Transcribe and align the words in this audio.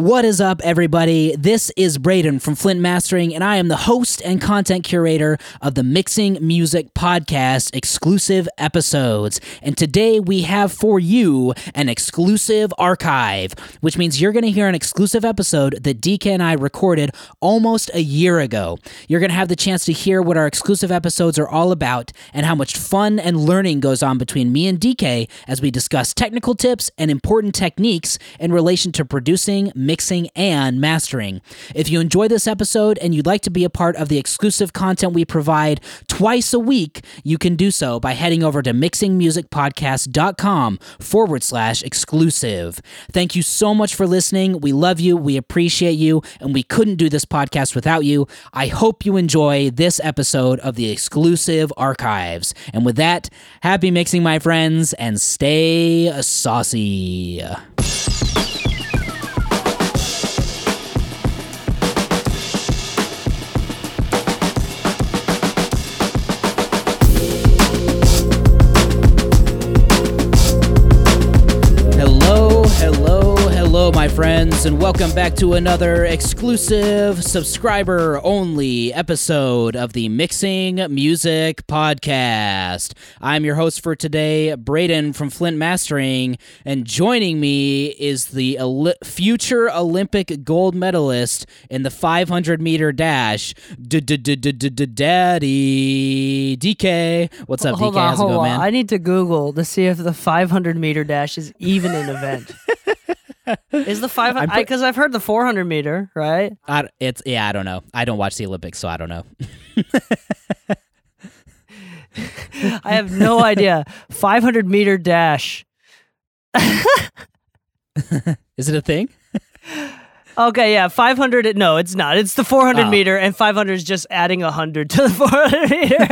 What 0.00 0.24
is 0.24 0.40
up, 0.40 0.62
everybody? 0.64 1.36
This 1.36 1.70
is 1.76 1.98
Braeden 1.98 2.38
from 2.38 2.54
Flint 2.54 2.80
Mastering, 2.80 3.34
and 3.34 3.44
I 3.44 3.56
am 3.56 3.68
the 3.68 3.76
host 3.76 4.22
and 4.24 4.40
content 4.40 4.82
curator 4.82 5.36
of 5.60 5.74
the 5.74 5.82
Mixing 5.82 6.38
Music 6.40 6.94
Podcast 6.94 7.76
exclusive 7.76 8.48
episodes. 8.56 9.42
And 9.60 9.76
today 9.76 10.18
we 10.18 10.40
have 10.40 10.72
for 10.72 10.98
you 10.98 11.52
an 11.74 11.90
exclusive 11.90 12.72
archive, 12.78 13.52
which 13.82 13.98
means 13.98 14.22
you're 14.22 14.32
going 14.32 14.46
to 14.46 14.50
hear 14.50 14.68
an 14.68 14.74
exclusive 14.74 15.22
episode 15.22 15.84
that 15.84 16.00
Dee 16.00 16.16
Kei 16.16 16.32
and 16.32 16.42
I 16.42 16.54
recorded 16.54 17.10
almost 17.40 17.90
a 17.92 18.00
year 18.00 18.40
ago. 18.40 18.78
You're 19.06 19.20
going 19.20 19.28
to 19.28 19.36
have 19.36 19.48
the 19.48 19.54
chance 19.54 19.84
to 19.84 19.92
hear 19.92 20.22
what 20.22 20.38
our 20.38 20.46
exclusive 20.46 20.90
episodes 20.90 21.38
are 21.38 21.48
all 21.48 21.72
about 21.72 22.10
and 22.32 22.46
how 22.46 22.54
much 22.54 22.74
fun 22.74 23.18
and 23.18 23.38
learning 23.38 23.80
goes 23.80 24.02
on 24.02 24.16
between 24.16 24.50
me 24.50 24.66
and 24.66 24.80
Dee 24.80 24.94
Kei 24.94 25.28
as 25.46 25.60
we 25.60 25.70
discuss 25.70 26.14
technical 26.14 26.54
tips 26.54 26.90
and 26.96 27.10
important 27.10 27.54
techniques 27.54 28.18
in 28.38 28.50
relation 28.50 28.92
to 28.92 29.04
producing 29.04 29.70
mixing, 29.90 30.28
and 30.36 30.80
mastering. 30.80 31.40
If 31.74 31.90
you 31.90 31.98
enjoy 31.98 32.28
this 32.28 32.46
episode 32.46 32.96
and 32.98 33.12
you'd 33.12 33.26
like 33.26 33.40
to 33.40 33.50
be 33.50 33.64
a 33.64 33.70
part 33.70 33.96
of 33.96 34.08
the 34.08 34.18
exclusive 34.18 34.72
content 34.72 35.14
we 35.14 35.24
provide 35.24 35.80
twice 36.06 36.54
a 36.54 36.60
week, 36.60 37.02
you 37.24 37.38
can 37.38 37.56
do 37.56 37.72
so 37.72 37.98
by 37.98 38.12
heading 38.12 38.44
over 38.44 38.62
to 38.62 38.70
mixingmusicpodcast.com 38.70 40.78
forward 41.00 41.42
slash 41.42 41.82
exclusive. 41.82 42.80
Thank 43.10 43.34
you 43.34 43.42
so 43.42 43.74
much 43.74 43.96
for 43.96 44.06
listening. 44.06 44.60
We 44.60 44.72
love 44.72 45.00
you, 45.00 45.16
we 45.16 45.36
appreciate 45.36 45.98
you, 45.98 46.22
and 46.38 46.54
we 46.54 46.62
couldn't 46.62 46.94
do 46.94 47.08
this 47.08 47.24
podcast 47.24 47.74
without 47.74 48.04
you. 48.04 48.28
I 48.52 48.68
hope 48.68 49.04
you 49.04 49.16
enjoy 49.16 49.70
this 49.70 50.00
episode 50.04 50.60
of 50.60 50.76
the 50.76 50.92
exclusive 50.92 51.72
archives. 51.76 52.54
And 52.72 52.86
with 52.86 52.94
that, 52.94 53.28
happy 53.62 53.90
mixing, 53.90 54.22
my 54.22 54.38
friends, 54.38 54.92
and 54.92 55.20
stay 55.20 56.12
saucy. 56.22 57.42
And 74.62 74.78
welcome 74.78 75.10
back 75.12 75.36
to 75.36 75.54
another 75.54 76.04
exclusive 76.04 77.24
subscriber 77.24 78.20
only 78.22 78.92
episode 78.92 79.74
of 79.74 79.94
the 79.94 80.10
Mixing 80.10 80.74
Music 80.94 81.66
Podcast. 81.66 82.92
I'm 83.22 83.42
your 83.46 83.54
host 83.54 83.80
for 83.82 83.96
today, 83.96 84.54
Braeden 84.56 85.14
from 85.14 85.30
Flint 85.30 85.56
Mastering, 85.56 86.36
and 86.66 86.84
joining 86.84 87.40
me 87.40 87.86
is 87.86 88.26
the 88.26 88.58
future 89.02 89.70
Olympic 89.70 90.44
gold 90.44 90.74
medalist 90.74 91.46
in 91.70 91.82
the 91.82 91.90
500 91.90 92.60
meter 92.60 92.92
dash, 92.92 93.54
Daddy 93.82 94.06
Dee 96.56 96.74
Kei. 96.74 97.30
What's 97.46 97.64
up, 97.64 97.78
Dee 97.78 97.90
Kei? 97.90 97.98
How's 97.98 98.20
it 98.20 98.24
going, 98.24 98.50
man? 98.50 98.60
I 98.60 98.68
need 98.68 98.90
to 98.90 98.98
Google 98.98 99.54
to 99.54 99.64
see 99.64 99.86
if 99.86 99.96
the 99.96 100.12
500 100.12 100.76
meter 100.76 101.02
dash 101.02 101.38
is 101.38 101.50
even 101.58 101.92
an 101.92 102.10
event. 102.10 102.52
Is 103.72 104.00
the 104.00 104.08
five 104.08 104.36
because 104.54 104.82
I've 104.82 104.96
heard 104.96 105.12
the 105.12 105.20
400 105.20 105.64
meter, 105.64 106.10
right? 106.14 106.56
I, 106.66 106.88
it's 106.98 107.22
yeah, 107.24 107.46
I 107.46 107.52
don't 107.52 107.64
know. 107.64 107.82
I 107.94 108.04
don't 108.04 108.18
watch 108.18 108.36
the 108.36 108.46
Olympics, 108.46 108.78
so 108.78 108.88
I 108.88 108.96
don't 108.96 109.08
know. 109.08 109.24
I 112.84 112.94
have 112.94 113.12
no 113.12 113.42
idea. 113.42 113.84
500 114.10 114.66
meter 114.66 114.98
dash. 114.98 115.64
Is 118.56 118.68
it 118.68 118.74
a 118.74 118.80
thing? 118.80 119.08
Okay, 120.40 120.72
yeah, 120.72 120.88
500. 120.88 121.54
No, 121.54 121.76
it's 121.76 121.94
not. 121.94 122.16
It's 122.16 122.32
the 122.32 122.44
400 122.44 122.86
oh. 122.86 122.90
meter, 122.90 123.18
and 123.18 123.36
500 123.36 123.74
is 123.74 123.84
just 123.84 124.06
adding 124.08 124.40
100 124.40 124.88
to 124.88 125.02
the 125.02 125.10
400 125.10 125.70
meter. 125.70 126.06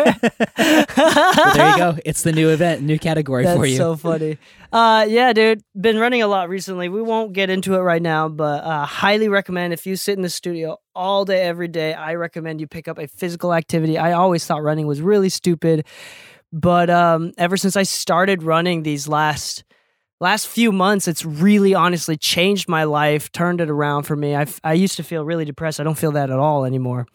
well, 0.99 1.55
there 1.55 1.71
you 1.71 1.77
go. 1.79 1.99
It's 2.05 2.23
the 2.23 2.33
new 2.33 2.51
event, 2.51 2.83
new 2.83 2.99
category 2.99 3.45
That's 3.45 3.59
for 3.59 3.65
you. 3.65 3.79
so 3.79 3.97
funny. 3.97 4.37
Uh, 4.71 5.07
yeah, 5.09 5.33
dude, 5.33 5.63
been 5.81 5.99
running 5.99 6.21
a 6.21 6.27
lot 6.27 6.51
recently. 6.51 6.91
We 6.91 7.01
won't 7.01 7.33
get 7.33 7.49
into 7.49 7.75
it 7.75 7.79
right 7.79 8.03
now, 8.03 8.29
but 8.29 8.65
uh, 8.65 8.85
highly 8.85 9.29
recommend 9.29 9.73
if 9.73 9.87
you 9.87 9.97
sit 9.97 10.19
in 10.19 10.23
the 10.23 10.29
studio 10.29 10.77
all 10.95 11.25
day, 11.25 11.41
every 11.41 11.69
day. 11.69 11.95
I 11.95 12.15
recommend 12.17 12.61
you 12.61 12.67
pick 12.67 12.87
up 12.87 12.99
a 12.99 13.07
physical 13.09 13.55
activity. 13.55 13.97
I 13.97 14.13
always 14.13 14.45
thought 14.45 14.63
running 14.63 14.87
was 14.87 15.01
really 15.01 15.31
stupid, 15.31 15.87
but 16.53 16.91
um, 16.91 17.33
ever 17.39 17.57
since 17.57 17.77
I 17.77 17.85
started 17.85 18.43
running 18.43 18.83
these 18.83 19.09
last 19.09 19.65
last 20.21 20.49
few 20.49 20.73
months 20.73 21.07
it's 21.09 21.25
really 21.25 21.75
honestly 21.75 22.17
changed 22.17 22.69
my 22.69 22.85
life 22.85 23.31
turned 23.33 23.61
it 23.61 23.71
around 23.71 24.05
for 24.05 24.17
me. 24.17 24.35
I 24.35 24.47
i 24.65 24.73
used 24.73 24.97
to 24.97 25.03
feel 25.03 25.25
really 25.25 25.45
depressed. 25.45 25.81
I 25.81 25.85
don't 25.85 25.99
feel 25.99 26.13
that 26.13 26.31
at 26.31 26.39
all 26.39 26.65
anymore. 26.65 27.07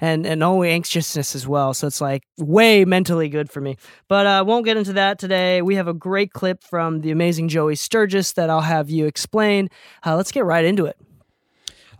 And 0.00 0.26
and 0.26 0.40
no 0.40 0.62
anxiousness 0.62 1.34
as 1.34 1.46
well. 1.46 1.72
So 1.74 1.86
it's 1.86 2.00
like 2.00 2.22
way 2.38 2.84
mentally 2.84 3.28
good 3.28 3.50
for 3.50 3.60
me. 3.60 3.76
But 4.08 4.26
i 4.26 4.38
uh, 4.38 4.44
won't 4.44 4.64
get 4.64 4.76
into 4.76 4.92
that 4.94 5.18
today. 5.18 5.62
We 5.62 5.76
have 5.76 5.88
a 5.88 5.94
great 5.94 6.32
clip 6.32 6.62
from 6.62 7.00
the 7.00 7.10
amazing 7.10 7.48
joey 7.48 7.76
sturgis 7.76 8.32
that 8.34 8.50
i'll 8.50 8.60
have 8.60 8.90
you 8.90 9.06
explain. 9.06 9.68
Uh, 10.04 10.16
let's 10.16 10.32
get 10.32 10.44
right 10.44 10.64
into 10.64 10.86
it 10.86 10.96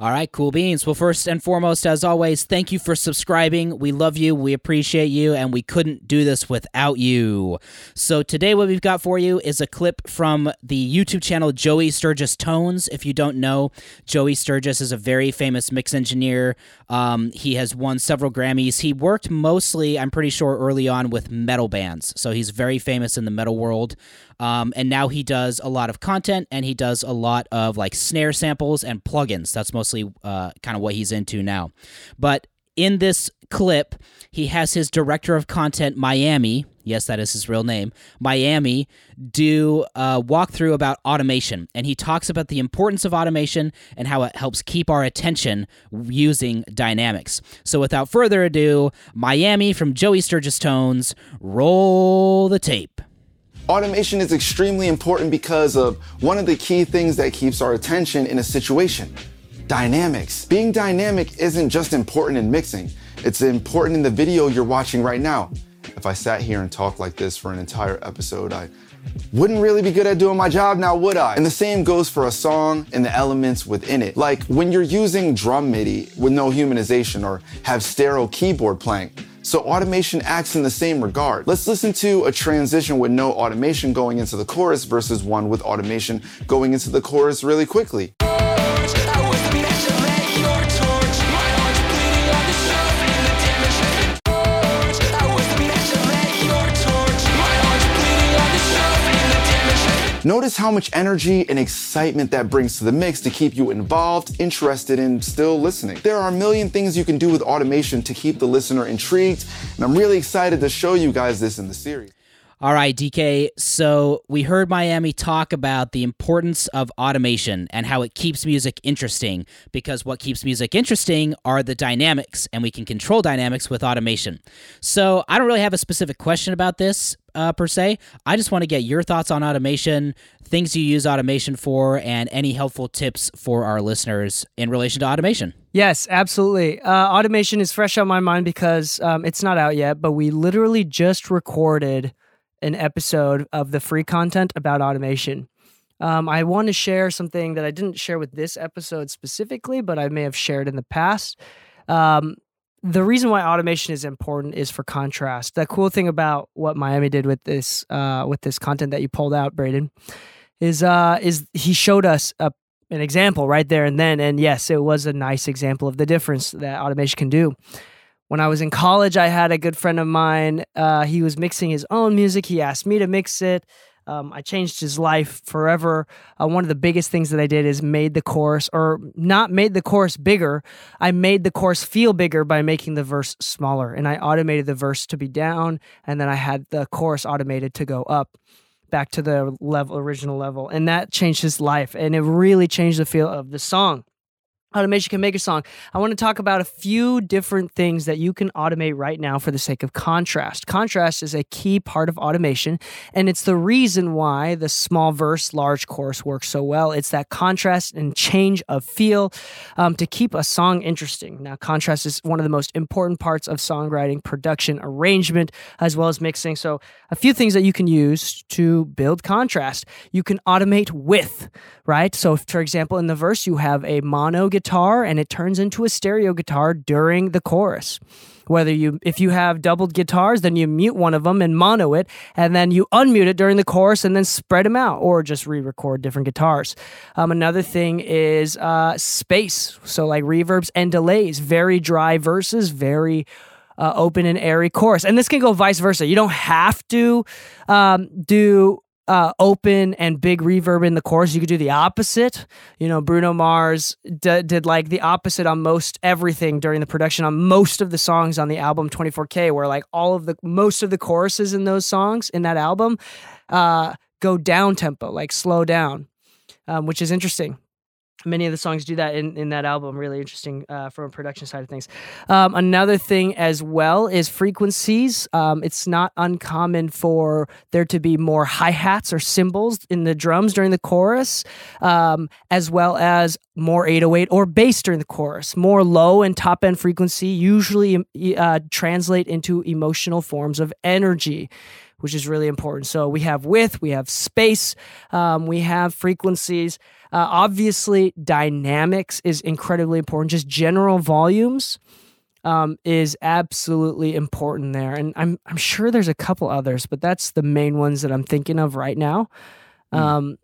all 0.00 0.10
right, 0.10 0.31
cool 0.32 0.50
beans. 0.50 0.87
Well, 0.87 0.94
first 0.94 1.28
and 1.28 1.43
foremost, 1.43 1.87
as 1.87 2.03
always, 2.03 2.44
thank 2.44 2.72
you 2.72 2.81
for 2.81 2.97
subscribing. 2.97 3.78
We 3.78 3.93
love 3.93 4.16
you, 4.16 4.34
we 4.34 4.53
appreciate 4.53 5.06
you, 5.06 5.34
and 5.34 5.53
we 5.53 5.62
couldn't 5.62 6.09
do 6.09 6.25
this 6.25 6.49
without 6.49 6.99
you. 6.99 7.59
So, 7.94 8.25
today, 8.25 8.55
what 8.55 8.66
we've 8.66 8.81
got 8.81 9.00
for 9.00 9.19
you 9.19 9.41
is 9.44 9.60
a 9.60 9.69
clip 9.69 10.09
from 10.09 10.50
the 10.62 10.97
YouTube 10.97 11.22
channel 11.22 11.53
Joey 11.53 11.91
Sturgis 11.91 12.37
Tones. 12.37 12.88
If 12.88 13.06
you 13.06 13.12
don't 13.12 13.37
know, 13.37 13.71
Joey 14.05 14.34
Sturgis 14.34 14.81
is 14.81 14.91
a 14.91 14.97
very 14.97 15.31
famous 15.31 15.71
mix 15.71 15.94
engineer. 15.94 16.56
Um, 16.88 17.31
he 17.32 17.55
has 17.55 17.75
won 17.75 18.00
several 18.00 18.32
Grammys. 18.32 18.81
He 18.81 18.93
worked 18.93 19.31
mostly, 19.31 19.99
I'm 19.99 20.11
pretty 20.11 20.31
sure, 20.31 20.59
early 20.59 20.88
on 20.88 21.11
with 21.11 21.31
metal 21.31 21.69
bands. 21.69 22.12
So, 22.16 22.32
he's 22.32 22.50
very 22.50 22.81
famous 22.81 23.16
in 23.16 23.25
the 23.26 23.31
metal 23.31 23.56
world. 23.56 23.94
Um, 24.40 24.72
and 24.76 24.88
now 24.88 25.08
he 25.08 25.22
does 25.22 25.60
a 25.62 25.68
lot 25.68 25.90
of 25.90 26.00
content 26.00 26.48
and 26.50 26.64
he 26.64 26.74
does 26.74 27.02
a 27.02 27.12
lot 27.12 27.46
of 27.52 27.76
like 27.76 27.94
snare 27.94 28.32
samples 28.32 28.84
and 28.84 29.02
plugins. 29.02 29.52
That's 29.52 29.72
mostly 29.72 30.12
uh, 30.22 30.52
kind 30.62 30.76
of 30.76 30.82
what 30.82 30.94
he's 30.94 31.12
into 31.12 31.42
now. 31.42 31.72
But 32.18 32.46
in 32.76 32.98
this 32.98 33.30
clip, 33.50 33.94
he 34.30 34.48
has 34.48 34.74
his 34.74 34.90
director 34.90 35.36
of 35.36 35.46
content, 35.46 35.96
Miami. 35.96 36.66
Yes, 36.82 37.06
that 37.06 37.18
is 37.18 37.32
his 37.32 37.48
real 37.48 37.64
name. 37.64 37.92
Miami 38.20 38.88
do 39.30 39.86
a 39.94 40.22
walkthrough 40.22 40.74
about 40.74 40.98
automation, 41.04 41.68
and 41.74 41.86
he 41.86 41.94
talks 41.94 42.28
about 42.28 42.48
the 42.48 42.58
importance 42.58 43.06
of 43.06 43.14
automation 43.14 43.72
and 43.96 44.06
how 44.06 44.22
it 44.24 44.36
helps 44.36 44.60
keep 44.60 44.90
our 44.90 45.02
attention 45.02 45.66
using 45.90 46.62
dynamics. 46.74 47.40
So, 47.64 47.80
without 47.80 48.10
further 48.10 48.44
ado, 48.44 48.90
Miami 49.14 49.72
from 49.72 49.94
Joey 49.94 50.20
Sturgis 50.20 50.58
Tones, 50.58 51.14
roll 51.40 52.50
the 52.50 52.58
tape. 52.58 53.00
Automation 53.66 54.20
is 54.20 54.34
extremely 54.34 54.88
important 54.88 55.30
because 55.30 55.75
of 55.75 55.97
one 56.22 56.36
of 56.36 56.44
the 56.44 56.54
key 56.54 56.84
things 56.84 57.16
that 57.16 57.32
keeps 57.32 57.62
our 57.62 57.72
attention 57.72 58.26
in 58.26 58.38
a 58.38 58.42
situation. 58.42 59.14
Dynamics. 59.69 60.44
Being 60.44 60.70
dynamic 60.70 61.38
isn't 61.38 61.70
just 61.70 61.94
important 61.94 62.36
in 62.36 62.50
mixing, 62.50 62.91
it's 63.25 63.41
important 63.41 63.97
in 63.97 64.02
the 64.02 64.10
video 64.10 64.48
you're 64.48 64.64
watching 64.64 65.02
right 65.02 65.20
now. 65.20 65.50
If 65.97 66.04
I 66.04 66.12
sat 66.12 66.42
here 66.42 66.60
and 66.60 66.70
talked 66.70 67.00
like 67.00 67.16
this 67.16 67.38
for 67.38 67.54
an 67.54 67.58
entire 67.58 67.98
episode, 68.02 68.52
I 68.52 68.69
wouldn't 69.32 69.60
really 69.60 69.81
be 69.81 69.92
good 69.92 70.06
at 70.06 70.19
doing 70.19 70.36
my 70.36 70.50
job 70.50 70.76
now, 70.76 70.94
would 70.94 71.16
I? 71.16 71.34
And 71.34 71.46
the 71.46 71.50
same 71.50 71.84
goes 71.84 72.10
for 72.10 72.26
a 72.26 72.31
song 72.31 72.86
and 72.92 73.02
the 73.02 73.16
elements 73.16 73.64
within 73.64 74.02
it. 74.02 74.14
Like 74.14 74.42
when 74.44 74.72
you're 74.72 74.82
using 74.82 75.34
drum 75.34 75.70
MIDI 75.70 76.10
with 76.19 76.34
no 76.34 76.50
humanization 76.50 77.25
or 77.25 77.41
have 77.62 77.82
stereo 77.82 78.26
keyboard 78.26 78.78
playing. 78.78 79.10
So 79.44 79.60
automation 79.60 80.22
acts 80.22 80.56
in 80.56 80.62
the 80.62 80.71
same 80.71 81.05
regard. 81.05 81.47
Let's 81.47 81.69
listen 81.69 81.93
to 81.94 82.25
a 82.25 82.32
transition 82.32 82.99
with 82.99 83.10
no 83.10 83.31
automation 83.31 83.93
going 83.93 84.16
into 84.16 84.37
the 84.37 84.44
chorus 84.47 84.84
versus 84.84 85.22
one 85.22 85.50
with 85.50 85.60
automation 85.60 86.22
going 86.47 86.72
into 86.72 86.88
the 86.88 87.03
chorus 87.03 87.44
really 87.44 87.66
quickly. 87.66 88.15
Notice 100.26 100.56
how 100.56 100.71
much 100.71 100.88
energy 100.94 101.47
and 101.50 101.59
excitement 101.59 102.31
that 102.31 102.49
brings 102.49 102.79
to 102.79 102.85
the 102.85 102.93
mix 102.93 103.21
to 103.21 103.31
keep 103.31 103.55
you 103.55 103.71
involved, 103.71 104.41
interested, 104.41 104.99
and 104.99 105.23
still 105.23 105.61
listening. 105.61 105.99
There 106.03 106.17
are 106.17 106.29
a 106.29 106.32
million 106.32 106.71
things 106.71 106.97
you 106.97 107.05
can 107.05 107.19
do 107.19 107.29
with 107.29 107.43
automation 107.43 108.00
to 108.05 108.15
keep 108.15 108.38
the 108.38 108.49
listener 108.49 108.87
intrigued, 108.87 109.44
and 109.76 109.85
I'm 109.85 109.94
really 109.94 110.17
excited 110.17 110.61
to 110.61 110.71
show 110.71 110.94
you 110.94 111.12
guys 111.12 111.41
this 111.41 111.59
in 111.59 111.69
the 111.69 111.75
series. 111.75 112.13
All 112.64 112.72
right, 112.72 112.96
Dee 112.96 113.11
Kei. 113.11 113.50
So 113.58 114.22
we 114.26 114.43
heard 114.43 114.70
Miami 114.70 115.12
talk 115.12 115.52
about 115.52 115.93
the 115.93 116.02
importance 116.02 116.66
of 116.69 116.90
automation 116.96 117.66
and 117.69 117.84
how 117.84 118.00
it 118.00 118.14
keeps 118.14 118.46
music 118.46 118.81
interesting 118.82 119.44
because 119.70 120.06
what 120.06 120.19
keeps 120.19 120.46
music 120.46 120.75
interesting 120.75 121.34
are 121.44 121.62
the 121.62 121.75
dynamics, 121.75 122.49
and 122.55 122.62
we 122.62 122.70
can 122.70 122.87
control 122.87 123.20
dynamics 123.20 123.69
with 123.69 123.84
automation. 123.84 124.40
So 124.81 125.25
I 125.28 125.37
don't 125.37 125.46
really 125.46 125.61
have 125.61 125.75
a 125.75 125.78
specific 125.78 126.16
question 126.16 126.55
about 126.55 126.78
this 126.78 127.19
uh, 127.34 127.52
per 127.52 127.66
se. 127.66 127.99
I 128.25 128.34
just 128.38 128.50
want 128.50 128.62
to 128.62 128.66
get 128.66 128.82
your 128.82 129.02
thoughts 129.02 129.31
on 129.31 129.44
automation, 129.44 130.14
things 130.43 130.75
you 130.75 130.82
use 130.82 131.06
automation 131.06 131.56
for, 131.56 131.99
and 131.99 132.31
any 132.32 132.55
helpful 132.55 132.88
tips 132.88 133.31
for 133.37 133.66
our 133.66 133.82
listeners 133.82 134.46
in 134.56 134.70
relation 134.70 135.00
to 135.00 135.06
automation. 135.06 135.52
Yes, 135.75 136.08
absolutely. 136.08 136.81
Uh, 136.81 137.08
automation 137.11 137.61
is 137.61 137.72
fresh 137.72 137.99
on 137.99 138.08
my 138.08 138.20
mind 138.20 138.46
because 138.46 139.00
um, 139.00 139.26
it's 139.26 139.43
not 139.43 139.58
out 139.58 139.76
yet, 139.76 140.00
but 140.00 140.12
we 140.12 140.31
literally 140.31 140.82
just 140.82 141.31
recorded 141.31 142.14
an 142.62 142.74
episode 142.74 143.46
of 143.52 143.70
the 143.70 143.80
free 143.80 144.04
content 144.04 144.52
about 144.56 144.80
automation. 144.80 145.48
Um, 146.00 146.28
I 146.28 146.42
want 146.42 146.66
to 146.66 146.72
share 146.72 147.10
something 147.10 147.54
that 147.54 147.64
I 147.64 147.70
didn't 147.70 147.98
share 147.98 148.18
with 148.18 148.32
this 148.32 148.56
episode 148.56 149.10
specifically, 149.10 149.80
but 149.80 149.98
I 149.98 150.08
may 150.08 150.22
have 150.22 150.36
shared 150.36 150.68
in 150.68 150.76
the 150.76 150.82
past. 150.82 151.40
Um, 151.88 152.36
the 152.82 153.02
reason 153.02 153.30
why 153.30 153.42
automation 153.42 153.94
is 153.94 154.04
important 154.04 154.54
is 154.54 154.70
for 154.70 154.84
contrast. 154.84 155.54
The 155.54 155.66
cool 155.66 155.88
thing 155.88 156.08
about 156.08 156.50
what 156.52 156.76
Miami 156.76 157.08
did 157.08 157.24
with 157.24 157.42
this 157.44 157.84
uh, 157.88 158.26
with 158.28 158.42
this 158.42 158.58
content 158.58 158.90
that 158.90 159.00
you 159.00 159.08
pulled 159.08 159.32
out, 159.32 159.56
Braeden, 159.56 159.90
is 160.60 160.82
uh, 160.82 161.18
is 161.22 161.46
he 161.54 161.72
showed 161.72 162.04
us 162.04 162.34
a, 162.38 162.52
an 162.90 163.00
example 163.00 163.48
right 163.48 163.68
there 163.68 163.84
and 163.86 163.98
then, 163.98 164.20
and 164.20 164.38
yes, 164.38 164.68
it 164.68 164.82
was 164.82 165.06
a 165.06 165.12
nice 165.12 165.48
example 165.48 165.88
of 165.88 165.96
the 165.96 166.04
difference 166.04 166.50
that 166.50 166.80
automation 166.80 167.16
can 167.16 167.30
do 167.30 167.54
when 168.29 168.41
I 168.41 168.49
was 168.49 168.61
in 168.61 168.71
college, 168.71 169.17
I 169.17 169.29
had 169.29 169.53
a 169.53 169.59
good 169.59 169.76
friend 169.76 170.00
of 170.00 170.06
mine. 170.06 170.65
Uh, 170.75 171.05
he 171.05 171.23
was 171.23 171.38
mixing 171.38 171.71
his 171.71 171.87
own 171.91 172.15
music. 172.15 172.47
He 172.47 172.61
asked 172.61 172.87
me 172.87 172.99
to 172.99 173.06
mix 173.06 173.43
it. 173.43 173.65
Um, 174.06 174.32
I 174.32 174.43
changed 174.43 174.81
his 174.81 174.99
life 174.99 175.41
forever. 175.44 176.06
Uh, 176.41 176.47
one 176.47 176.65
of 176.65 176.69
the 176.69 176.75
biggest 176.75 177.11
things 177.11 177.31
that 177.31 177.41
I 177.41 177.47
did 177.47 177.65
is 177.65 177.82
made 177.82 178.15
the 178.15 178.23
chorus, 178.23 178.69
or 178.73 179.00
not 179.15 179.50
made 179.50 179.73
the 179.73 179.82
chorus 179.82 180.17
bigger. 180.17 180.62
I 181.00 181.12
made 181.12 181.44
the 181.44 181.50
chorus 181.50 181.85
feel 181.85 182.12
bigger 182.12 182.44
by 182.44 182.61
making 182.62 182.94
the 182.94 183.05
verse 183.05 183.37
smaller, 183.41 183.94
and 183.94 184.06
I 184.06 184.17
automated 184.17 184.67
the 184.67 184.75
verse 184.75 185.06
to 185.06 185.17
be 185.17 185.29
down, 185.29 185.81
and 186.06 186.21
then 186.21 186.29
I 186.29 186.35
had 186.35 186.67
the 186.71 186.87
chorus 186.87 187.25
automated 187.25 187.73
to 187.75 187.87
go 187.87 188.03
up 188.03 188.37
back 188.91 189.11
to 189.12 189.23
the 189.23 189.56
level 189.61 189.97
original 189.97 190.37
level, 190.37 190.69
and 190.69 190.87
that 190.87 191.11
changed 191.11 191.41
his 191.41 191.59
life, 191.59 191.94
and 191.94 192.15
it 192.15 192.21
really 192.21 192.69
changed 192.69 192.99
the 192.99 193.06
feel 193.06 193.29
of 193.29 193.50
the 193.50 193.59
song 193.59 194.05
automation 194.75 195.11
can 195.11 195.21
make 195.21 195.35
a 195.35 195.38
song. 195.38 195.62
I 195.93 195.99
want 195.99 196.11
to 196.11 196.17
talk 196.17 196.38
about 196.38 196.61
a 196.61 196.65
few 196.65 197.21
different 197.21 197.73
things 197.73 198.06
that 198.06 198.19
you 198.19 198.32
can 198.32 198.50
automate 198.50 198.94
right 198.97 199.21
now 199.21 199.38
for 199.38 199.50
the 199.50 199.59
sake 199.59 199.82
of 199.82 199.93
contrast. 199.93 200.67
Contrast 200.67 201.23
is 201.23 201.35
a 201.35 201.44
key 201.44 201.79
part 201.79 202.09
of 202.09 202.19
automation, 202.19 202.79
and 203.12 203.29
it's 203.29 203.43
the 203.43 203.56
reason 203.56 204.15
why 204.15 204.55
the 204.55 204.69
small 204.69 205.12
verse, 205.12 205.55
large 205.55 205.87
chorus 205.87 206.25
works 206.25 206.49
so 206.49 206.62
well. 206.62 206.93
It's 206.93 207.11
that 207.11 207.29
contrast 207.29 207.94
and 207.94 208.15
change 208.17 208.62
of 208.69 208.85
feel 208.85 209.32
um, 209.76 209.94
to 209.97 210.06
keep 210.06 210.35
a 210.35 210.43
song 210.43 210.82
interesting. 210.82 211.43
Now, 211.43 211.56
contrast 211.56 212.06
is 212.06 212.19
one 212.25 212.41
of 212.41 212.44
the 212.44 212.50
most 212.50 212.73
important 212.75 213.21
parts 213.21 213.47
of 213.47 213.59
songwriting, 213.59 214.23
production, 214.23 214.81
arrangement, 214.82 215.53
as 215.79 215.97
well 215.97 216.09
as 216.09 216.21
mixing. 216.21 216.56
So, 216.56 216.81
a 217.11 217.17
few 217.17 217.32
things 217.32 217.55
that 217.55 217.62
you 217.62 217.73
can 217.73 217.87
use 217.87 218.43
to 218.50 218.87
build 218.87 219.23
contrast. 219.23 219.87
You 220.11 220.23
can 220.23 220.41
automate 220.47 220.91
width, 220.91 221.49
right? 221.87 222.15
So, 222.15 222.37
for 222.37 222.61
example, 222.61 222.99
in 222.99 223.06
the 223.06 223.15
verse, 223.15 223.47
you 223.47 223.59
have 223.59 223.85
a 223.85 224.00
mono 224.00 224.49
guitar 224.49 224.63
guitar 224.64 225.05
and 225.05 225.20
it 225.20 225.28
turns 225.28 225.58
into 225.58 225.84
a 225.84 225.88
stereo 225.88 226.32
guitar 226.32 226.72
during 226.72 227.31
the 227.31 227.40
chorus. 227.40 228.00
Whether 228.46 228.72
you 228.72 228.99
if 229.02 229.20
you 229.20 229.31
have 229.31 229.61
doubled 229.61 229.94
guitars 229.94 230.40
then 230.40 230.56
you 230.56 230.66
mute 230.66 230.96
one 230.96 231.14
of 231.14 231.22
them 231.22 231.43
and 231.43 231.56
mono 231.56 231.94
it 231.94 232.08
and 232.34 232.56
then 232.56 232.70
you 232.70 232.87
unmute 232.93 233.26
it 233.26 233.37
during 233.37 233.56
the 233.56 233.64
chorus 233.64 234.05
and 234.05 234.16
then 234.16 234.25
spread 234.25 234.66
them 234.66 234.76
out 234.76 234.99
or 235.00 235.22
just 235.22 235.46
re-record 235.46 236.02
different 236.02 236.25
guitars. 236.25 236.76
Um, 237.16 237.31
another 237.31 237.62
thing 237.62 238.00
is 238.00 238.56
uh, 238.56 238.96
space. 238.96 239.78
So 239.84 240.06
like 240.06 240.25
reverbs 240.25 240.70
and 240.75 240.90
delays. 240.90 241.38
Very 241.38 241.78
dry 241.78 242.19
verses 242.19 242.70
very 242.70 243.26
uh, 243.76 243.93
open 243.96 244.25
and 244.25 244.38
airy 244.38 244.70
chorus. 244.70 245.05
And 245.05 245.19
this 245.19 245.28
can 245.28 245.40
go 245.40 245.52
vice 245.52 245.81
versa. 245.81 246.06
You 246.06 246.14
don't 246.14 246.31
have 246.31 246.87
to 246.88 247.25
um, 247.69 248.08
do 248.25 248.83
uh, 249.06 249.32
open 249.38 249.94
and 249.94 250.20
big 250.20 250.40
reverb 250.40 250.86
in 250.86 250.94
the 250.94 251.02
chorus. 251.02 251.34
You 251.34 251.40
could 251.40 251.48
do 251.48 251.58
the 251.58 251.70
opposite. 251.70 252.46
You 252.78 252.88
know, 252.88 253.00
Bruno 253.00 253.32
Mars 253.32 253.96
d- 254.04 254.42
did 254.42 254.66
like 254.66 254.88
the 254.88 255.00
opposite 255.00 255.46
on 255.46 255.60
most 255.62 255.98
everything 256.02 256.60
during 256.60 256.80
the 256.80 256.86
production 256.86 257.24
on 257.24 257.36
most 257.44 257.80
of 257.80 257.90
the 257.90 257.98
songs 257.98 258.38
on 258.38 258.48
the 258.48 258.58
album 258.58 258.88
24K, 258.88 259.52
where 259.52 259.68
like 259.68 259.84
all 259.92 260.14
of 260.14 260.26
the 260.26 260.36
most 260.42 260.82
of 260.82 260.90
the 260.90 260.98
choruses 260.98 261.54
in 261.54 261.64
those 261.64 261.84
songs 261.86 262.30
in 262.30 262.42
that 262.42 262.56
album 262.56 262.98
uh, 263.48 263.94
go 264.20 264.38
down 264.38 264.74
tempo, 264.74 265.10
like 265.10 265.32
slow 265.32 265.64
down, 265.64 266.08
um, 266.66 266.86
which 266.86 267.02
is 267.02 267.10
interesting 267.10 267.58
many 268.25 268.47
of 268.47 268.53
the 268.53 268.59
songs 268.59 268.85
do 268.85 268.97
that 268.97 269.15
in, 269.15 269.37
in 269.37 269.50
that 269.50 269.65
album 269.65 269.97
really 269.97 270.21
interesting 270.21 270.65
uh, 270.69 270.91
from 270.91 271.05
a 271.06 271.11
production 271.11 271.47
side 271.47 271.62
of 271.62 271.69
things. 271.69 271.88
Um, 272.29 272.55
another 272.55 272.99
thing 272.99 273.37
as 273.37 273.62
well 273.62 274.06
is 274.06 274.29
frequencies. 274.29 275.29
Um, 275.32 275.62
it's 275.62 275.87
not 275.87 276.12
uncommon 276.17 276.88
for 276.88 277.49
there 277.71 277.85
to 277.87 278.00
be 278.00 278.17
more 278.17 278.44
hi-hats 278.44 279.12
or 279.12 279.19
cymbals 279.19 279.79
in 279.91 280.05
the 280.05 280.15
drums 280.15 280.53
during 280.53 280.71
the 280.71 280.79
chorus 280.79 281.44
um, 281.81 282.29
as 282.50 282.71
well 282.71 282.97
as 282.97 283.38
more 283.56 283.87
808 283.87 284.29
or 284.31 284.47
bass 284.47 284.82
during 284.82 284.99
the 284.99 285.05
chorus. 285.05 285.56
More 285.56 285.85
low 285.85 286.23
and 286.23 286.37
top 286.37 286.65
end 286.65 286.79
frequency 286.79 287.29
usually 287.29 288.05
uh, 288.37 288.61
translate 288.71 289.29
into 289.29 289.62
emotional 289.62 290.23
forms 290.23 290.61
of 290.61 290.73
energy 290.82 291.49
which 292.04 292.14
is 292.14 292.28
really 292.28 292.46
important 292.46 292.86
so 292.86 293.08
we 293.08 293.20
have 293.20 293.44
width 293.44 293.82
we 293.82 293.90
have 293.90 294.08
space 294.08 294.76
um, 295.10 295.46
we 295.46 295.60
have 295.60 295.92
frequencies 295.92 296.78
uh, 297.14 297.28
obviously, 297.30 298.12
dynamics 298.20 299.20
is 299.22 299.40
incredibly 299.40 300.00
important. 300.00 300.32
Just 300.32 300.48
general 300.48 300.98
volumes 300.98 301.78
um, 302.42 302.76
is 302.84 303.16
absolutely 303.22 304.16
important 304.16 304.72
there, 304.72 304.94
and 304.94 305.12
I'm 305.14 305.38
I'm 305.46 305.56
sure 305.56 305.92
there's 305.92 306.08
a 306.08 306.14
couple 306.14 306.50
others, 306.50 306.86
but 306.86 307.00
that's 307.00 307.30
the 307.30 307.44
main 307.44 307.78
ones 307.78 308.02
that 308.02 308.10
I'm 308.10 308.24
thinking 308.24 308.58
of 308.58 308.74
right 308.74 308.98
now. 308.98 309.28
Mm. 309.92 310.38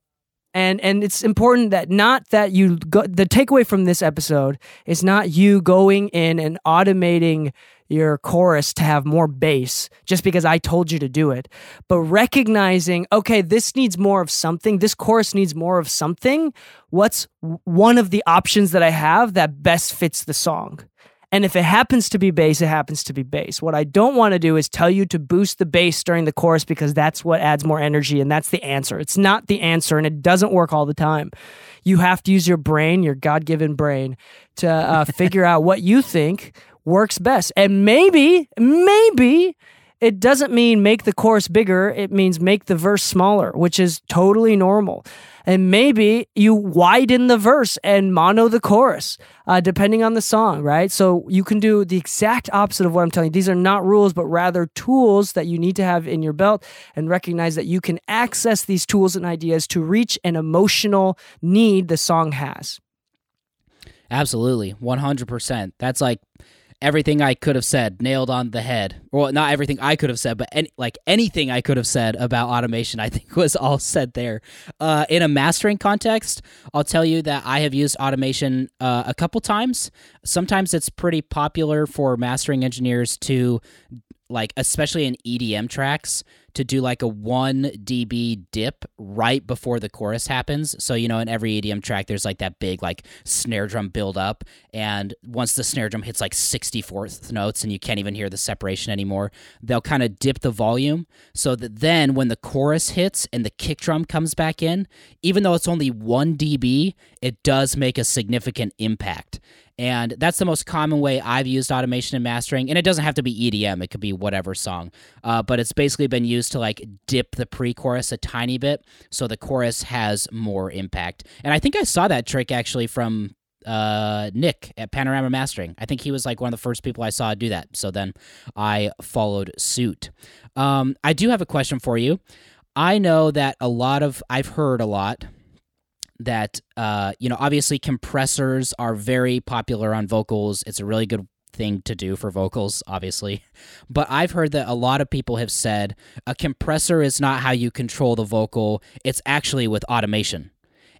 And 0.52 0.80
and 0.80 1.04
it's 1.04 1.22
important 1.22 1.70
that 1.70 1.90
not 1.90 2.28
that 2.30 2.52
you 2.52 2.76
go 2.76 3.02
the 3.02 3.26
takeaway 3.26 3.64
from 3.64 3.84
this 3.84 4.02
episode 4.02 4.58
is 4.84 5.04
not 5.04 5.30
you 5.30 5.62
going 5.62 6.08
in 6.08 6.40
and 6.40 6.58
automating 6.66 7.52
your 7.90 8.18
chorus 8.18 8.72
to 8.74 8.82
have 8.82 9.04
more 9.04 9.26
bass 9.26 9.88
just 10.06 10.24
because 10.24 10.44
I 10.44 10.58
told 10.58 10.92
you 10.92 10.98
to 11.00 11.08
do 11.08 11.32
it, 11.32 11.48
but 11.88 12.00
recognizing, 12.00 13.06
okay, 13.12 13.42
this 13.42 13.74
needs 13.74 13.98
more 13.98 14.20
of 14.20 14.30
something. 14.30 14.78
This 14.78 14.94
chorus 14.94 15.34
needs 15.34 15.54
more 15.54 15.78
of 15.78 15.90
something. 15.90 16.54
What's 16.90 17.26
one 17.64 17.98
of 17.98 18.10
the 18.10 18.22
options 18.26 18.70
that 18.70 18.82
I 18.82 18.90
have 18.90 19.34
that 19.34 19.62
best 19.62 19.92
fits 19.92 20.24
the 20.24 20.34
song? 20.34 20.80
And 21.32 21.44
if 21.44 21.54
it 21.54 21.62
happens 21.62 22.08
to 22.08 22.18
be 22.18 22.32
bass, 22.32 22.60
it 22.60 22.66
happens 22.66 23.04
to 23.04 23.12
be 23.12 23.22
bass. 23.22 23.62
What 23.62 23.74
I 23.74 23.84
don't 23.84 24.16
want 24.16 24.32
to 24.32 24.38
do 24.38 24.56
is 24.56 24.68
tell 24.68 24.90
you 24.90 25.06
to 25.06 25.18
boost 25.18 25.58
the 25.58 25.66
bass 25.66 26.02
during 26.02 26.24
the 26.24 26.32
chorus 26.32 26.64
because 26.64 26.92
that's 26.92 27.24
what 27.24 27.40
adds 27.40 27.64
more 27.64 27.78
energy 27.80 28.20
and 28.20 28.30
that's 28.30 28.50
the 28.50 28.62
answer. 28.64 28.98
It's 28.98 29.16
not 29.16 29.46
the 29.46 29.60
answer 29.60 29.96
and 29.96 30.06
it 30.06 30.22
doesn't 30.22 30.52
work 30.52 30.72
all 30.72 30.86
the 30.86 30.94
time. 30.94 31.30
You 31.84 31.98
have 31.98 32.22
to 32.24 32.32
use 32.32 32.48
your 32.48 32.56
brain, 32.56 33.04
your 33.04 33.14
God 33.14 33.44
given 33.44 33.74
brain, 33.74 34.16
to 34.56 34.68
uh, 34.68 35.04
figure 35.16 35.44
out 35.44 35.62
what 35.62 35.82
you 35.82 36.02
think 36.02 36.56
works 36.84 37.18
best. 37.18 37.52
And 37.56 37.84
maybe, 37.84 38.48
maybe 38.58 39.56
it 40.00 40.18
doesn't 40.18 40.52
mean 40.52 40.82
make 40.82 41.04
the 41.04 41.12
chorus 41.12 41.46
bigger, 41.46 41.90
it 41.90 42.10
means 42.10 42.40
make 42.40 42.64
the 42.64 42.76
verse 42.76 43.02
smaller, 43.02 43.52
which 43.52 43.78
is 43.78 44.00
totally 44.08 44.56
normal. 44.56 45.04
And 45.44 45.70
maybe 45.70 46.28
you 46.34 46.54
widen 46.54 47.26
the 47.26 47.36
verse 47.36 47.76
and 47.84 48.14
mono 48.14 48.48
the 48.48 48.60
chorus, 48.60 49.18
uh, 49.46 49.60
depending 49.60 50.02
on 50.02 50.14
the 50.14 50.22
song, 50.22 50.62
right? 50.62 50.90
So 50.90 51.26
you 51.28 51.44
can 51.44 51.60
do 51.60 51.84
the 51.84 51.96
exact 51.96 52.48
opposite 52.52 52.86
of 52.86 52.94
what 52.94 53.02
I'm 53.02 53.10
telling 53.10 53.28
you. 53.28 53.32
These 53.32 53.48
are 53.48 53.54
not 53.54 53.84
rules, 53.84 54.12
but 54.12 54.26
rather 54.26 54.66
tools 54.74 55.32
that 55.32 55.46
you 55.46 55.58
need 55.58 55.76
to 55.76 55.84
have 55.84 56.06
in 56.06 56.22
your 56.22 56.32
belt 56.32 56.64
and 56.96 57.08
recognize 57.08 57.54
that 57.56 57.66
you 57.66 57.80
can 57.80 57.98
access 58.08 58.64
these 58.64 58.86
tools 58.86 59.16
and 59.16 59.26
ideas 59.26 59.66
to 59.68 59.82
reach 59.82 60.18
an 60.24 60.36
emotional 60.36 61.18
need 61.42 61.88
the 61.88 61.96
song 61.96 62.32
has. 62.32 62.80
Absolutely. 64.10 64.74
100%. 64.74 65.72
That's 65.78 66.00
like 66.00 66.20
everything 66.82 67.20
I 67.20 67.34
could 67.34 67.56
have 67.56 67.64
said 67.64 68.00
nailed 68.00 68.30
on 68.30 68.50
the 68.50 68.62
head. 68.62 69.00
Well, 69.12 69.32
not 69.32 69.52
everything 69.52 69.78
I 69.80 69.96
could 69.96 70.08
have 70.08 70.18
said, 70.18 70.38
but 70.38 70.48
any, 70.52 70.70
like 70.76 70.98
anything 71.06 71.50
I 71.50 71.60
could 71.60 71.76
have 71.76 71.86
said 71.86 72.16
about 72.16 72.48
automation, 72.48 73.00
I 73.00 73.08
think 73.08 73.36
was 73.36 73.56
all 73.56 73.78
said 73.78 74.14
there. 74.14 74.40
Uh, 74.78 75.04
in 75.08 75.22
a 75.22 75.28
mastering 75.28 75.78
context, 75.78 76.42
I'll 76.72 76.84
tell 76.84 77.04
you 77.04 77.22
that 77.22 77.42
I 77.44 77.60
have 77.60 77.74
used 77.74 77.96
automation 77.96 78.68
uh, 78.80 79.04
a 79.06 79.14
couple 79.14 79.40
times. 79.40 79.90
Sometimes 80.24 80.74
it's 80.74 80.88
pretty 80.88 81.22
popular 81.22 81.86
for 81.86 82.16
mastering 82.16 82.64
engineers 82.64 83.16
to 83.18 83.60
like 84.30 84.52
especially 84.56 85.04
in 85.06 85.16
EDM 85.26 85.68
tracks 85.68 86.22
to 86.54 86.64
do 86.64 86.80
like 86.80 87.02
a 87.02 87.08
1 87.08 87.62
dB 87.84 88.44
dip 88.50 88.84
right 88.98 89.46
before 89.46 89.78
the 89.78 89.88
chorus 89.88 90.26
happens. 90.26 90.82
So, 90.82 90.94
you 90.94 91.08
know, 91.08 91.18
in 91.18 91.28
every 91.28 91.60
EDM 91.60 91.82
track, 91.82 92.06
there's 92.06 92.24
like 92.24 92.38
that 92.38 92.58
big 92.58 92.82
like 92.82 93.04
snare 93.24 93.66
drum 93.66 93.88
build 93.88 94.18
up. 94.18 94.44
And 94.72 95.14
once 95.24 95.54
the 95.54 95.64
snare 95.64 95.88
drum 95.88 96.02
hits 96.02 96.20
like 96.20 96.32
64th 96.32 97.32
notes 97.32 97.62
and 97.62 97.72
you 97.72 97.78
can't 97.78 97.98
even 97.98 98.14
hear 98.14 98.28
the 98.28 98.36
separation 98.36 98.92
anymore, 98.92 99.30
they'll 99.62 99.80
kind 99.80 100.02
of 100.02 100.18
dip 100.18 100.40
the 100.40 100.50
volume 100.50 101.06
so 101.34 101.54
that 101.56 101.80
then 101.80 102.14
when 102.14 102.28
the 102.28 102.36
chorus 102.36 102.90
hits 102.90 103.28
and 103.32 103.44
the 103.44 103.50
kick 103.50 103.80
drum 103.80 104.04
comes 104.04 104.34
back 104.34 104.62
in, 104.62 104.88
even 105.22 105.42
though 105.42 105.54
it's 105.54 105.68
only 105.68 105.90
1 105.90 106.36
dB, 106.36 106.94
it 107.22 107.42
does 107.42 107.76
make 107.76 107.98
a 107.98 108.04
significant 108.04 108.72
impact. 108.78 109.40
And 109.80 110.14
that's 110.18 110.36
the 110.36 110.44
most 110.44 110.66
common 110.66 111.00
way 111.00 111.22
I've 111.22 111.46
used 111.46 111.72
automation 111.72 112.14
and 112.14 112.22
mastering. 112.22 112.68
And 112.68 112.76
it 112.76 112.84
doesn't 112.84 113.02
have 113.02 113.14
to 113.14 113.22
be 113.22 113.50
EDM, 113.50 113.82
it 113.82 113.88
could 113.88 114.02
be 114.02 114.12
whatever 114.12 114.54
song. 114.54 114.92
Uh, 115.24 115.42
but 115.42 115.58
it's 115.58 115.72
basically 115.72 116.06
been 116.06 116.26
used 116.26 116.52
to 116.52 116.58
like 116.58 116.86
dip 117.06 117.36
the 117.36 117.46
pre 117.46 117.72
chorus 117.72 118.12
a 118.12 118.18
tiny 118.18 118.58
bit 118.58 118.84
so 119.10 119.26
the 119.26 119.38
chorus 119.38 119.84
has 119.84 120.28
more 120.30 120.70
impact. 120.70 121.24
And 121.42 121.54
I 121.54 121.58
think 121.58 121.76
I 121.76 121.84
saw 121.84 122.08
that 122.08 122.26
trick 122.26 122.52
actually 122.52 122.88
from 122.88 123.34
uh, 123.64 124.30
Nick 124.34 124.70
at 124.76 124.92
Panorama 124.92 125.30
Mastering. 125.30 125.74
I 125.78 125.86
think 125.86 126.02
he 126.02 126.12
was 126.12 126.26
like 126.26 126.42
one 126.42 126.48
of 126.48 126.58
the 126.58 126.62
first 126.62 126.82
people 126.82 127.02
I 127.02 127.08
saw 127.08 127.34
do 127.34 127.48
that. 127.48 127.68
So 127.74 127.90
then 127.90 128.12
I 128.54 128.90
followed 129.00 129.50
suit. 129.56 130.10
Um, 130.56 130.94
I 131.02 131.14
do 131.14 131.30
have 131.30 131.40
a 131.40 131.46
question 131.46 131.78
for 131.78 131.96
you. 131.96 132.20
I 132.76 132.98
know 132.98 133.30
that 133.30 133.56
a 133.62 133.68
lot 133.68 134.02
of, 134.02 134.22
I've 134.28 134.48
heard 134.48 134.82
a 134.82 134.86
lot 134.86 135.24
that 136.20 136.60
uh, 136.76 137.12
you 137.18 137.28
know 137.28 137.36
obviously 137.38 137.78
compressors 137.78 138.72
are 138.78 138.94
very 138.94 139.40
popular 139.40 139.94
on 139.94 140.06
vocals. 140.06 140.62
It's 140.66 140.80
a 140.80 140.84
really 140.84 141.06
good 141.06 141.26
thing 141.52 141.82
to 141.82 141.96
do 141.96 142.14
for 142.14 142.30
vocals 142.30 142.82
obviously. 142.86 143.42
But 143.90 144.06
i've 144.08 144.30
heard 144.30 144.52
that 144.52 144.68
a 144.68 144.74
lot 144.74 145.00
of 145.00 145.10
people 145.10 145.36
have 145.36 145.50
said 145.50 145.96
a 146.24 146.34
compressor 146.34 147.02
is 147.02 147.20
not 147.20 147.40
how 147.40 147.50
you 147.50 147.70
control 147.70 148.14
the 148.14 148.24
vocal. 148.24 148.82
It's 149.04 149.20
actually 149.26 149.66
with 149.66 149.84
automation. 149.84 150.52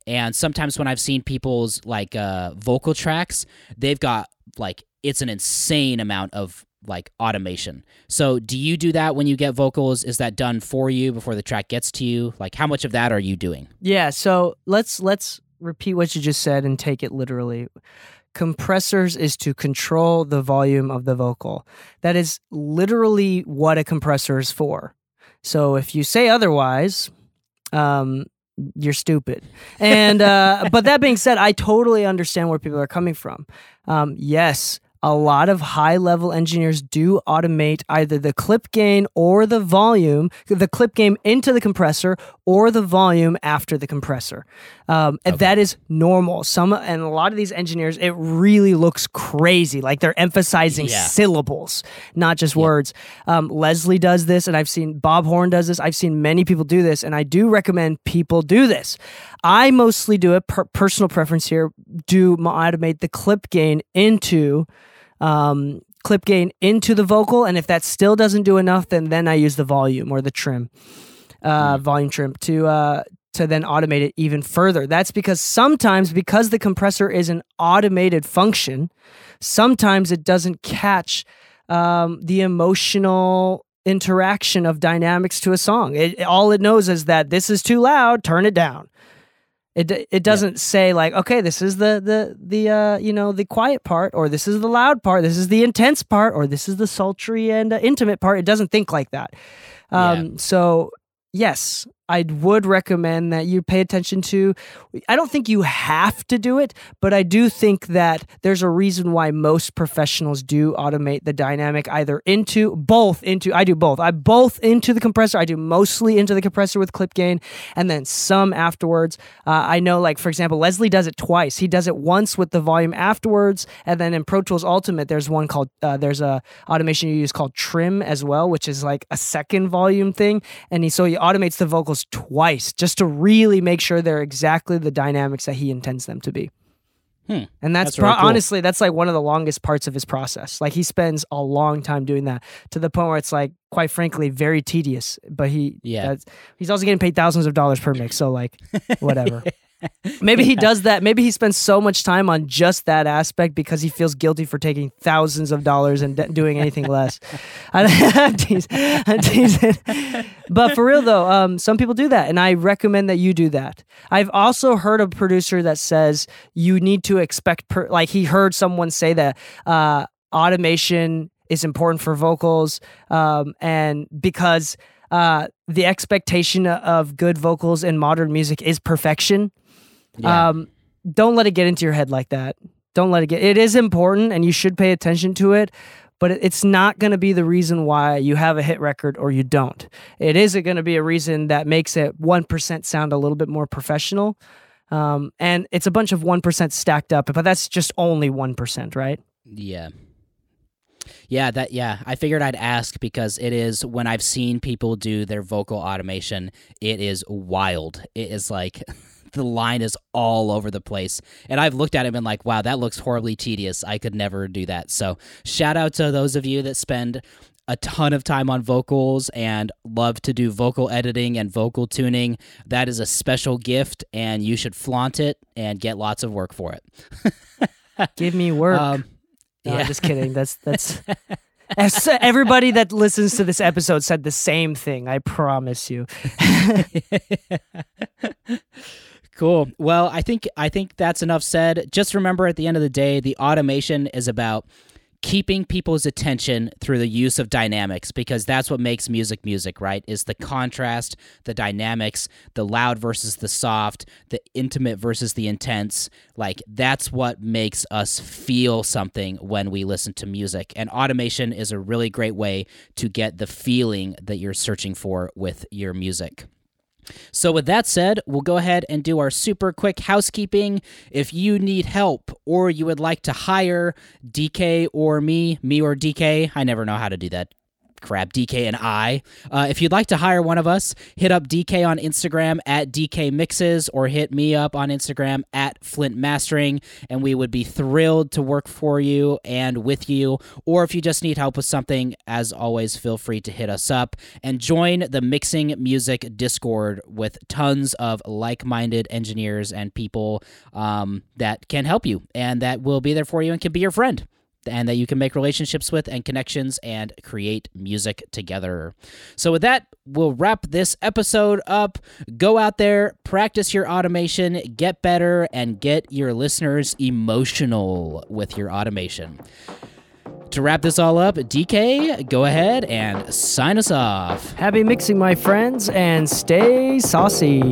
And 0.07 0.35
sometimes 0.35 0.77
when 0.77 0.89
i've 0.89 0.99
seen 1.01 1.23
people's 1.23 1.81
like 1.85 2.17
uh, 2.17 2.55
vocal 2.55 2.95
tracks 2.95 3.47
they've 3.79 4.01
got 4.01 4.29
like 4.59 4.83
it's 5.03 5.23
an 5.23 5.29
insane 5.29 6.01
amount 6.01 6.35
of 6.35 6.67
like 6.87 7.11
automation. 7.21 7.85
So, 8.09 8.39
do 8.39 8.57
you 8.57 8.77
do 8.77 8.93
that 8.93 9.17
when 9.17 9.27
you 9.27 9.37
get 9.37 9.55
vocals? 9.55 10.05
Is 10.05 10.19
that 10.19 10.37
done 10.37 10.61
for 10.61 10.91
you 10.91 11.13
before 11.13 11.35
the 11.35 11.43
track 11.43 11.69
gets 11.69 11.91
to 11.93 12.05
you? 12.05 12.35
Like, 12.39 12.55
how 12.55 12.67
much 12.67 12.85
of 12.85 12.93
that 12.93 13.13
are 13.13 13.21
you 13.21 13.37
doing? 13.37 13.69
Yeah. 13.81 14.11
So 14.11 14.57
let's 14.67 15.01
let's 15.01 15.41
repeat 15.61 15.95
what 15.95 16.15
you 16.15 16.23
just 16.23 16.41
said 16.43 16.65
and 16.65 16.79
take 16.79 17.03
it 17.03 17.13
literally. 17.13 17.69
Compressors 18.35 19.17
is 19.17 19.37
to 19.39 19.55
control 19.55 20.25
the 20.25 20.41
volume 20.41 20.91
of 20.91 21.05
the 21.05 21.15
vocal. 21.15 21.67
That 22.03 22.17
is 22.17 22.39
literally 22.51 23.41
what 23.41 23.77
a 23.77 23.85
compressor 23.85 24.39
is 24.39 24.53
for. 24.53 24.95
So 25.43 25.77
if 25.77 25.95
you 25.95 26.05
say 26.05 26.29
otherwise, 26.29 27.11
um, 27.73 28.27
you're 28.75 28.93
stupid. 28.93 29.45
And 29.79 30.23
uh, 30.23 30.69
but 30.71 30.85
that 30.85 31.01
being 31.01 31.17
said, 31.17 31.39
I 31.39 31.53
totally 31.53 32.05
understand 32.05 32.49
where 32.49 32.59
people 32.59 32.79
are 32.79 32.87
coming 32.87 33.15
from. 33.15 33.47
Um, 33.87 34.15
yes, 34.17 34.81
a 35.03 35.15
lot 35.15 35.49
of 35.49 35.61
high 35.61 35.97
level 35.97 36.33
engineers 36.33 36.83
do 36.83 37.21
automate 37.27 37.83
either 37.89 38.19
the 38.19 38.33
clip 38.33 38.71
gain 38.71 39.07
or 39.15 39.47
the 39.47 39.61
volume, 39.61 40.31
the 40.47 40.69
clip 40.69 40.95
gain 40.95 41.17
into 41.25 41.53
the 41.53 41.61
compressor 41.61 42.17
or 42.51 42.73
the 42.73 42.83
volume 42.83 43.37
after 43.45 43.79
the 43.79 43.87
compressor. 43.87 44.45
Um, 44.89 45.19
and 45.25 45.35
okay. 45.35 45.45
that 45.45 45.59
is 45.59 45.77
normal. 45.89 46.43
Some 46.43 46.73
and 46.73 47.01
a 47.01 47.09
lot 47.09 47.31
of 47.31 47.37
these 47.37 47.53
engineers, 47.53 47.97
it 47.97 48.11
really 48.17 48.75
looks 48.75 49.07
crazy. 49.07 49.81
Like 49.81 50.01
they're 50.01 50.19
emphasizing 50.19 50.87
yeah. 50.87 51.07
syllables, 51.07 51.85
not 52.17 52.39
just 52.39 52.57
yeah. 52.57 52.63
words. 52.63 52.93
Um, 53.29 53.47
Leslie 53.47 54.01
does 54.01 54.27
this, 54.27 54.49
and 54.49 54.57
I've 54.57 54.69
seen 54.69 54.99
Bob 54.99 55.27
Horn 55.27 55.49
does 55.49 55.69
this. 55.69 55.79
I've 55.79 55.95
seen 55.95 56.23
many 56.23 56.45
people 56.45 56.65
do 56.65 56.83
this, 56.83 57.05
and 57.05 57.15
I 57.15 57.23
do 57.23 57.49
recommend 57.49 58.03
people 58.03 58.43
do 58.43 58.67
this. 58.67 58.99
I 59.45 59.71
mostly 59.71 60.19
do 60.19 60.35
it 60.35 60.49
per- 60.49 60.65
personal 60.65 61.09
preference 61.09 61.47
here. 61.47 61.71
Do 62.07 62.37
automate 62.37 62.99
the 62.99 63.09
clip 63.09 63.49
gain 63.51 63.81
into 63.95 64.67
um, 65.21 65.83
clip 66.03 66.25
gain 66.25 66.51
into 66.61 66.97
the 66.97 67.05
vocal, 67.05 67.45
and 67.45 67.57
if 67.57 67.69
that 67.69 67.85
still 67.85 68.17
doesn't 68.17 68.43
do 68.43 68.57
enough, 68.57 68.89
then 68.89 69.05
then 69.05 69.29
I 69.29 69.35
use 69.35 69.55
the 69.55 69.65
volume 69.65 70.11
or 70.11 70.21
the 70.21 70.33
trim, 70.33 70.69
uh, 71.43 71.79
mm. 71.79 71.81
volume 71.81 72.11
trim 72.11 72.35
to 72.41 72.67
uh, 72.67 73.03
to 73.35 73.47
then 73.47 73.63
automate 73.63 74.03
it 74.03 74.15
even 74.17 74.43
further. 74.43 74.87
That's 74.87 75.11
because 75.11 75.41
sometimes 75.41 76.13
because 76.13 76.51
the 76.51 76.59
compressor 76.59 77.09
is 77.09 77.29
an 77.29 77.43
automated 77.59 78.27
function, 78.27 78.91
sometimes 79.41 80.11
it 80.11 80.25
doesn't 80.25 80.63
catch 80.63 81.25
um, 81.69 82.21
the 82.23 82.41
emotional 82.41 83.65
interaction 83.87 84.67
of 84.67 84.81
dynamics 84.81 85.41
to 85.41 85.53
a 85.53 85.59
song. 85.59 85.97
It, 85.97 86.23
all 86.23 86.53
it 86.53 86.61
knows 86.61 86.89
is 86.89 87.07
that 87.07 87.31
this 87.31 87.49
is 87.49 87.63
too 87.63 87.81
loud, 87.81 88.25
turn 88.25 88.45
it 88.45 88.55
down. 88.55 88.89
It 89.77 90.09
it 90.11 90.25
doesn't 90.25 90.55
yeah. 90.55 90.59
say 90.59 90.93
like 90.93 91.13
okay 91.13 91.41
this 91.41 91.63
is 91.63 91.77
the 91.77 92.03
the 92.05 92.37
the 92.45 92.69
uh 92.69 92.99
you 92.99 93.13
know 93.13 93.31
the 93.31 93.45
quiet 93.45 93.85
part 93.85 94.13
or 94.15 94.29
this 94.29 94.49
is 94.49 94.61
the 94.61 94.69
loud 94.69 95.01
part 95.01 95.23
this 95.23 95.37
is 95.37 95.47
the 95.47 95.63
intense 95.63 96.03
part 96.03 96.35
or 96.35 96.49
this 96.49 96.69
is 96.69 96.77
the 96.77 96.89
sultry 96.89 97.53
and 97.53 97.73
uh, 97.73 97.79
intimate 97.81 98.19
part. 98.19 98.41
It 98.41 98.45
doesn't 98.45 98.73
think 98.73 98.93
like 98.93 99.13
that. 99.13 99.31
Um, 99.93 100.25
yeah. 100.25 100.31
So 100.39 100.91
yes, 101.33 101.87
I 102.11 102.25
would 102.29 102.67
recommend 102.67 103.33
that 103.33 103.47
you 103.47 103.63
pay 103.63 103.81
attention 103.81 104.21
to. 104.23 104.55
I 105.09 105.15
don't 105.15 105.31
think 105.31 105.49
you 105.49 105.63
have 105.63 106.27
to 106.27 106.39
do 106.39 106.59
it, 106.59 106.75
but 107.01 107.15
I 107.15 107.23
do 107.23 107.49
think 107.49 107.87
that 107.87 108.25
there's 108.43 108.63
a 108.63 108.69
reason 108.69 109.13
why 109.13 109.31
most 109.31 109.77
professionals 109.77 110.43
do 110.43 110.75
automate 110.75 111.23
the 111.23 111.33
dynamic 111.33 111.89
either 111.89 112.21
into 112.27 112.75
both 112.75 113.23
into 113.23 113.55
I 113.55 113.63
do 113.63 113.77
both. 113.77 114.01
I 114.01 114.11
both 114.11 114.59
into 114.59 114.93
the 114.93 115.01
compressor. 115.01 115.39
I 115.39 115.45
do 115.45 115.57
mostly 115.57 116.19
into 116.19 116.35
the 116.35 116.43
compressor 116.43 116.81
with 116.81 116.93
clip 116.93 117.15
gain, 117.15 117.41
and 117.77 117.89
then 117.89 118.05
some 118.05 118.53
afterwards. 118.53 119.17
Uh, 119.47 119.51
I 119.51 119.79
know, 119.79 120.01
like 120.01 120.19
for 120.19 120.29
example, 120.29 120.59
Leslie 120.59 120.89
does 120.89 121.07
it 121.07 121.17
twice. 121.17 121.59
He 121.59 121.69
does 121.69 121.87
it 121.87 121.97
once 121.97 122.37
with 122.37 122.51
the 122.51 122.61
volume 122.61 122.93
afterwards, 122.93 123.69
and 123.87 124.01
then 124.01 124.15
in 124.15 124.25
Pro 124.25 124.43
Tools 124.43 124.65
Ultimate, 124.65 125.07
there's 125.07 125.31
one 125.31 125.47
called 125.47 125.71
uh, 125.81 125.97
there's 125.97 126.21
a 126.21 126.43
automation 126.69 127.09
you 127.09 127.15
use 127.15 127.31
called 127.31 127.55
trim 127.55 128.03
as 128.03 128.25
well, 128.25 128.51
which 128.51 128.67
is 128.67 128.83
like 128.83 129.07
a 129.13 129.17
second 129.17 129.69
volume 129.69 130.13
thing, 130.13 130.43
and 130.73 130.83
he 130.83 130.91
so 130.91 131.05
he 131.05 131.15
automates 131.17 131.59
the 131.59 131.67
vocals 131.67 132.00
twice 132.07 132.73
just 132.73 132.99
to 132.99 133.07
really 133.07 133.61
make 133.61 133.81
sure 133.81 134.03
they're 134.03 134.23
exactly 134.23 134.79
the 134.79 134.91
dynamics 134.91 135.47
that 135.47 135.55
he 135.55 135.71
intends 135.71 136.07
them 136.07 136.21
to 136.23 136.33
be. 136.33 136.51
Hmm. 137.27 137.45
And 137.63 137.77
that's, 137.77 137.91
that's 137.93 137.99
really 138.01 138.15
cool. 138.15 138.27
honestly, 138.27 138.61
that's 138.61 138.81
like 138.81 138.93
one 138.93 139.07
of 139.07 139.15
the 139.15 139.21
longest 139.21 139.63
parts 139.63 139.87
of 139.87 139.95
his 139.95 140.05
process. 140.05 140.61
Like 140.61 140.73
he 140.73 140.83
spends 140.83 141.25
a 141.31 141.41
long 141.41 141.81
time 141.81 142.05
doing 142.05 142.25
that 142.25 142.43
to 142.71 142.81
the 142.81 142.91
point 142.91 143.09
where 143.09 143.19
it's 143.19 143.31
like, 143.31 143.53
quite 143.71 143.91
frankly, 143.93 144.31
very 144.31 144.63
tedious. 144.63 145.17
But 145.29 145.49
he, 145.49 145.77
yeah, 145.85 146.17
he's 146.57 146.71
also 146.71 146.85
getting 146.85 146.99
paid 146.99 147.15
thousands 147.15 147.47
of 147.47 147.55
dollars 147.55 147.79
per 147.79 147.95
mix. 147.95 148.17
So 148.17 148.33
like, 148.33 148.59
whatever. 148.99 149.45
Maybe 150.21 150.45
he 150.45 150.57
does 150.69 150.83
that. 150.83 151.03
Maybe 151.03 151.23
he 151.23 151.31
spends 151.31 151.57
so 151.57 151.81
much 151.81 152.03
time 152.03 152.29
on 152.31 152.47
just 152.47 152.87
that 152.87 153.07
aspect 153.07 153.55
because 153.55 153.83
he 153.83 153.89
feels 153.89 154.15
guilty 154.15 154.45
for 154.45 154.59
taking 154.59 154.91
thousands 155.01 155.53
of 155.53 155.65
dollars 155.65 156.03
and 156.03 156.17
de- 156.17 156.29
doing 156.29 156.59
anything 156.59 156.85
less. 156.85 157.21
I'm, 157.73 158.35
teasing, 158.37 158.69
I'm 158.71 159.21
teasing. 159.21 159.75
But 160.49 160.75
for 160.75 160.85
real 160.85 161.03
though, 161.03 161.31
um, 161.31 161.59
some 161.59 161.77
people 161.77 161.95
do 161.95 162.09
that, 162.09 162.29
and 162.29 162.39
I 162.39 162.55
recommend 162.55 163.09
that 163.11 163.17
you 163.17 163.33
do 163.35 163.49
that. 163.51 163.85
I've 164.11 164.31
also 164.33 164.77
heard 164.77 165.01
a 165.01 165.09
producer 165.09 165.63
that 165.63 165.79
says 165.79 166.27
you 166.55 166.81
need 166.81 167.05
to 167.05 167.19
expect, 167.19 167.69
per- 167.69 167.89
like 167.89 168.09
he 168.09 168.25
heard 168.25 168.55
someone 168.55 168.91
say 168.91 169.13
that 169.15 169.37
uh, 169.67 170.07
automation 170.33 171.31
is 171.49 171.65
important 171.65 172.01
for 172.01 172.15
vocals, 172.15 172.81
um, 173.11 173.55
and 173.61 174.07
because. 174.21 174.77
Uh, 175.13 175.49
the 175.67 175.85
expectation 175.87 176.69
of 176.69 177.17
good 177.17 177.37
vocals 177.37 177.83
in 177.83 177.99
modern 177.99 178.33
music 178.33 178.63
is 178.63 178.79
perfection. 178.79 179.51
Yeah. 180.23 180.49
Um, 180.49 180.69
don't 181.11 181.35
let 181.35 181.47
it 181.47 181.53
get 181.53 181.67
into 181.67 181.85
your 181.85 181.93
head 181.93 182.11
like 182.11 182.29
that. 182.31 182.57
Don't 182.95 183.11
let 183.11 183.23
it 183.23 183.27
get. 183.27 183.43
It 183.43 183.57
is 183.57 183.77
important, 183.77 184.33
and 184.33 184.45
you 184.45 184.53
should 184.53 184.77
pay 184.77 184.93
attention 184.93 185.35
to 185.35 185.53
it. 185.53 185.71
But 186.19 186.33
it's 186.33 186.65
not 186.65 186.99
going 186.99 187.13
to 187.13 187.19
be 187.19 187.33
the 187.33 187.47
reason 187.47 187.87
why 187.87 188.19
you 188.19 188.37
have 188.37 188.59
a 188.59 188.63
hit 188.63 188.79
record 188.79 189.17
or 189.17 189.31
you 189.31 189.43
don't. 189.43 189.89
It 190.19 190.37
is 190.37 190.53
going 190.55 190.77
to 190.77 190.83
be 190.83 190.97
a 190.97 191.03
reason 191.03 191.47
that 191.47 191.67
makes 191.67 191.97
it 191.97 192.21
one 192.21 192.45
percent 192.45 192.85
sound 192.85 193.13
a 193.13 193.17
little 193.17 193.37
bit 193.37 193.49
more 193.49 193.67
professional. 193.67 194.37
Um, 194.91 195.33
and 195.39 195.67
it's 195.71 195.87
a 195.87 195.91
bunch 195.91 196.13
of 196.13 196.23
one 196.23 196.43
percent 196.43 196.75
stacked 196.75 197.13
up, 197.13 197.33
but 197.33 197.43
that's 197.43 197.69
just 197.69 197.93
only 197.97 198.29
one 198.29 198.55
percent, 198.55 198.95
right? 198.95 199.19
Yeah. 199.47 199.89
Yeah, 201.29 201.51
that 201.53 201.73
yeah. 201.73 201.99
I 202.05 202.17
figured 202.17 202.43
I'd 202.43 202.57
ask 202.57 202.99
because 203.01 203.39
it 203.39 203.53
is 203.53 203.85
when 203.85 204.07
I've 204.07 204.23
seen 204.23 204.61
people 204.61 204.97
do 204.97 205.25
their 205.25 205.43
vocal 205.43 205.79
automation, 205.79 206.51
it 206.81 207.01
is 207.01 207.25
wild. 207.29 208.03
It 208.15 208.31
is 208.31 208.51
like 208.51 208.83
the 209.33 209.45
line 209.45 209.83
is 209.83 209.97
all 210.13 210.51
over 210.51 210.71
the 210.71 210.81
place. 210.81 211.21
And 211.49 211.61
I've 211.61 211.75
looked 211.75 211.95
at 211.95 212.05
it 212.05 212.09
and 212.09 212.15
been 212.15 212.25
like, 212.25 212.45
wow, 212.45 212.63
that 212.63 212.79
looks 212.79 212.99
horribly 212.99 213.37
tedious. 213.37 213.85
I 213.85 213.99
could 213.99 214.15
never 214.15 214.49
do 214.49 214.67
that. 214.67 214.91
So 214.91 215.19
shout 215.45 215.77
out 215.77 215.95
to 215.95 216.11
those 216.11 216.37
of 216.37 216.47
you 216.47 216.63
that 216.63 216.77
spend 216.77 217.23
a 217.69 217.77
ton 217.77 218.13
of 218.13 218.25
time 218.25 218.51
on 218.51 218.63
vocals 218.63 219.29
and 219.29 219.71
love 219.85 220.21
to 220.23 220.33
do 220.33 220.51
vocal 220.51 220.91
editing 220.91 221.39
and 221.39 221.51
vocal 221.51 221.87
tuning. 221.87 222.37
That 222.67 222.89
is 222.89 222.99
a 222.99 223.07
special 223.07 223.59
gift 223.59 224.05
and 224.13 224.43
you 224.43 224.57
should 224.57 224.75
flaunt 224.75 225.21
it 225.21 225.39
and 225.57 225.79
get 225.79 225.97
lots 225.97 226.23
of 226.23 226.33
work 226.33 226.53
for 226.53 226.73
it. 226.73 227.71
Give 228.17 228.35
me 228.35 228.51
work. 228.51 228.81
Um, 228.81 229.05
no, 229.65 229.75
yeah. 229.75 229.81
I'm 229.81 229.87
just 229.87 230.03
kidding. 230.03 230.33
That's 230.33 230.57
that's 230.57 231.01
Everybody 232.09 232.73
that 232.73 232.93
listens 232.93 233.37
to 233.37 233.45
this 233.45 233.61
episode 233.61 234.03
said 234.03 234.25
the 234.25 234.31
same 234.31 234.75
thing. 234.75 235.09
I 235.09 235.19
promise 235.21 235.91
you. 235.91 236.07
Cool. 239.41 239.71
Well, 239.79 240.11
I 240.13 240.21
think 240.21 240.47
I 240.55 240.69
think 240.69 240.99
that's 240.99 241.23
enough 241.23 241.43
said. 241.43 241.89
Just 241.91 242.15
remember 242.15 242.47
at 242.47 242.57
the 242.57 242.67
end 242.67 242.77
of 242.77 242.83
the 242.83 242.91
day, 242.91 243.21
the 243.21 243.35
automation 243.39 244.07
is 244.09 244.29
about 244.29 244.67
keeping 245.23 245.65
people's 245.65 246.05
attention 246.05 246.69
through 246.79 246.99
the 246.99 247.09
use 247.09 247.39
of 247.39 247.49
dynamics 247.49 248.13
because 248.13 248.45
that's 248.45 248.71
what 248.71 248.81
makes 248.81 249.09
music 249.09 249.43
music, 249.47 249.81
right? 249.81 250.05
Is 250.07 250.25
the 250.25 250.35
contrast, 250.35 251.17
the 251.45 251.55
dynamics, 251.55 252.29
the 252.53 252.67
loud 252.67 252.99
versus 252.99 253.37
the 253.37 253.49
soft, 253.49 254.05
the 254.29 254.43
intimate 254.53 254.99
versus 254.99 255.33
the 255.33 255.49
intense. 255.49 256.11
Like 256.37 256.61
that's 256.67 257.11
what 257.11 257.41
makes 257.41 257.87
us 257.91 258.21
feel 258.21 258.83
something 258.83 259.37
when 259.37 259.71
we 259.71 259.85
listen 259.85 260.13
to 260.15 260.27
music. 260.27 260.71
And 260.77 260.91
automation 260.91 261.55
is 261.55 261.73
a 261.73 261.79
really 261.79 262.11
great 262.11 262.35
way 262.35 262.67
to 262.97 263.09
get 263.09 263.39
the 263.39 263.47
feeling 263.47 264.17
that 264.21 264.37
you're 264.37 264.53
searching 264.53 264.95
for 264.95 265.31
with 265.35 265.65
your 265.71 265.95
music. 265.95 266.45
So, 267.33 267.53
with 267.53 267.67
that 267.67 267.87
said, 267.87 268.21
we'll 268.27 268.41
go 268.41 268.57
ahead 268.57 268.85
and 268.89 269.05
do 269.05 269.19
our 269.19 269.31
super 269.31 269.73
quick 269.73 270.01
housekeeping. 270.01 270.81
If 271.11 271.33
you 271.33 271.59
need 271.59 271.87
help 271.87 272.31
or 272.45 272.71
you 272.71 272.87
would 272.87 273.01
like 273.01 273.23
to 273.23 273.33
hire 273.33 273.95
Dee 274.29 274.49
Kei 274.49 274.87
or 274.89 275.21
me, 275.21 275.59
me 275.63 275.81
or 275.81 275.95
Dee 275.95 276.13
Kei, 276.13 276.51
I 276.55 276.65
never 276.65 276.85
know 276.85 276.97
how 276.97 277.09
to 277.09 277.17
do 277.17 277.29
that 277.31 277.55
crap, 278.01 278.33
Dee 278.33 278.47
Kei 278.47 278.67
and 278.67 278.77
I. 278.77 279.23
Uh, 279.51 279.67
if 279.69 279.81
you'd 279.81 279.93
like 279.93 280.07
to 280.09 280.17
hire 280.17 280.43
one 280.43 280.59
of 280.59 280.67
us, 280.67 280.95
hit 281.17 281.31
up 281.31 281.49
Dee 281.49 281.65
Kei 281.65 281.85
on 281.85 281.99
Instagram 281.99 282.59
at 282.67 282.93
Dee 282.93 283.09
Kei 283.09 283.31
Mixes 283.31 283.89
or 283.91 284.09
hit 284.09 284.33
me 284.33 284.55
up 284.55 284.75
on 284.75 284.89
Instagram 284.89 285.43
at 285.53 285.83
Flint 285.85 286.17
Mastering, 286.17 286.81
and 287.09 287.23
we 287.23 287.35
would 287.35 287.51
be 287.51 287.65
thrilled 287.65 288.31
to 288.33 288.43
work 288.43 288.69
for 288.69 289.01
you 289.01 289.39
and 289.45 289.79
with 289.79 290.09
you. 290.09 290.39
Or 290.65 290.85
if 290.85 290.95
you 290.95 291.01
just 291.01 291.23
need 291.23 291.39
help 291.39 291.57
with 291.57 291.67
something, 291.67 292.15
as 292.27 292.53
always, 292.53 292.97
feel 292.97 293.19
free 293.19 293.41
to 293.43 293.53
hit 293.53 293.71
us 293.71 293.91
up 293.91 294.17
and 294.43 294.59
join 294.59 295.05
the 295.11 295.21
Mixing 295.21 295.75
Music 295.79 296.27
Discord 296.37 297.01
with 297.07 297.39
tons 297.49 297.95
of 297.95 298.23
like 298.27 298.65
minded 298.65 299.07
engineers 299.11 299.73
and 299.73 299.95
people 299.95 300.43
um, 300.73 301.23
that 301.37 301.69
can 301.69 301.85
help 301.85 302.07
you 302.07 302.23
and 302.35 302.63
that 302.63 302.83
will 302.83 303.01
be 303.01 303.15
there 303.15 303.25
for 303.25 303.43
you 303.43 303.53
and 303.53 303.61
can 303.61 303.73
be 303.73 303.81
your 303.81 303.91
friend 303.91 304.27
and 304.67 304.89
that 304.89 304.95
you 304.95 305.07
can 305.07 305.19
make 305.19 305.35
relationships 305.35 305.91
with 305.91 306.09
and 306.09 306.25
connections 306.25 306.79
and 306.83 307.13
create 307.23 307.69
music 307.75 308.25
together. 308.31 308.95
So, 309.37 309.53
with 309.53 309.63
that, 309.63 309.87
we'll 310.07 310.33
wrap 310.33 310.67
this 310.69 310.97
episode 311.03 311.61
up. 311.67 311.99
Go 312.37 312.59
out 312.59 312.79
there, 312.79 313.15
practice 313.25 313.73
your 313.73 313.89
automation, 313.89 314.61
get 314.77 315.03
better, 315.03 315.49
and 315.53 315.81
get 315.81 316.11
your 316.13 316.35
listeners 316.35 316.95
emotional 316.99 318.25
with 318.29 318.57
your 318.57 318.73
automation. 318.73 319.41
To 320.51 320.63
wrap 320.63 320.83
this 320.83 320.99
all 320.99 321.17
up, 321.17 321.39
Dee 321.49 321.65
Kei, 321.65 322.25
go 322.25 322.45
ahead 322.45 322.85
and 322.87 323.33
sign 323.33 323.79
us 323.79 323.93
off. 323.93 324.53
Happy 324.55 324.83
mixing, 324.83 325.17
my 325.17 325.37
friends, 325.37 325.89
and 325.91 326.29
stay 326.29 326.99
saucy. 326.99 327.63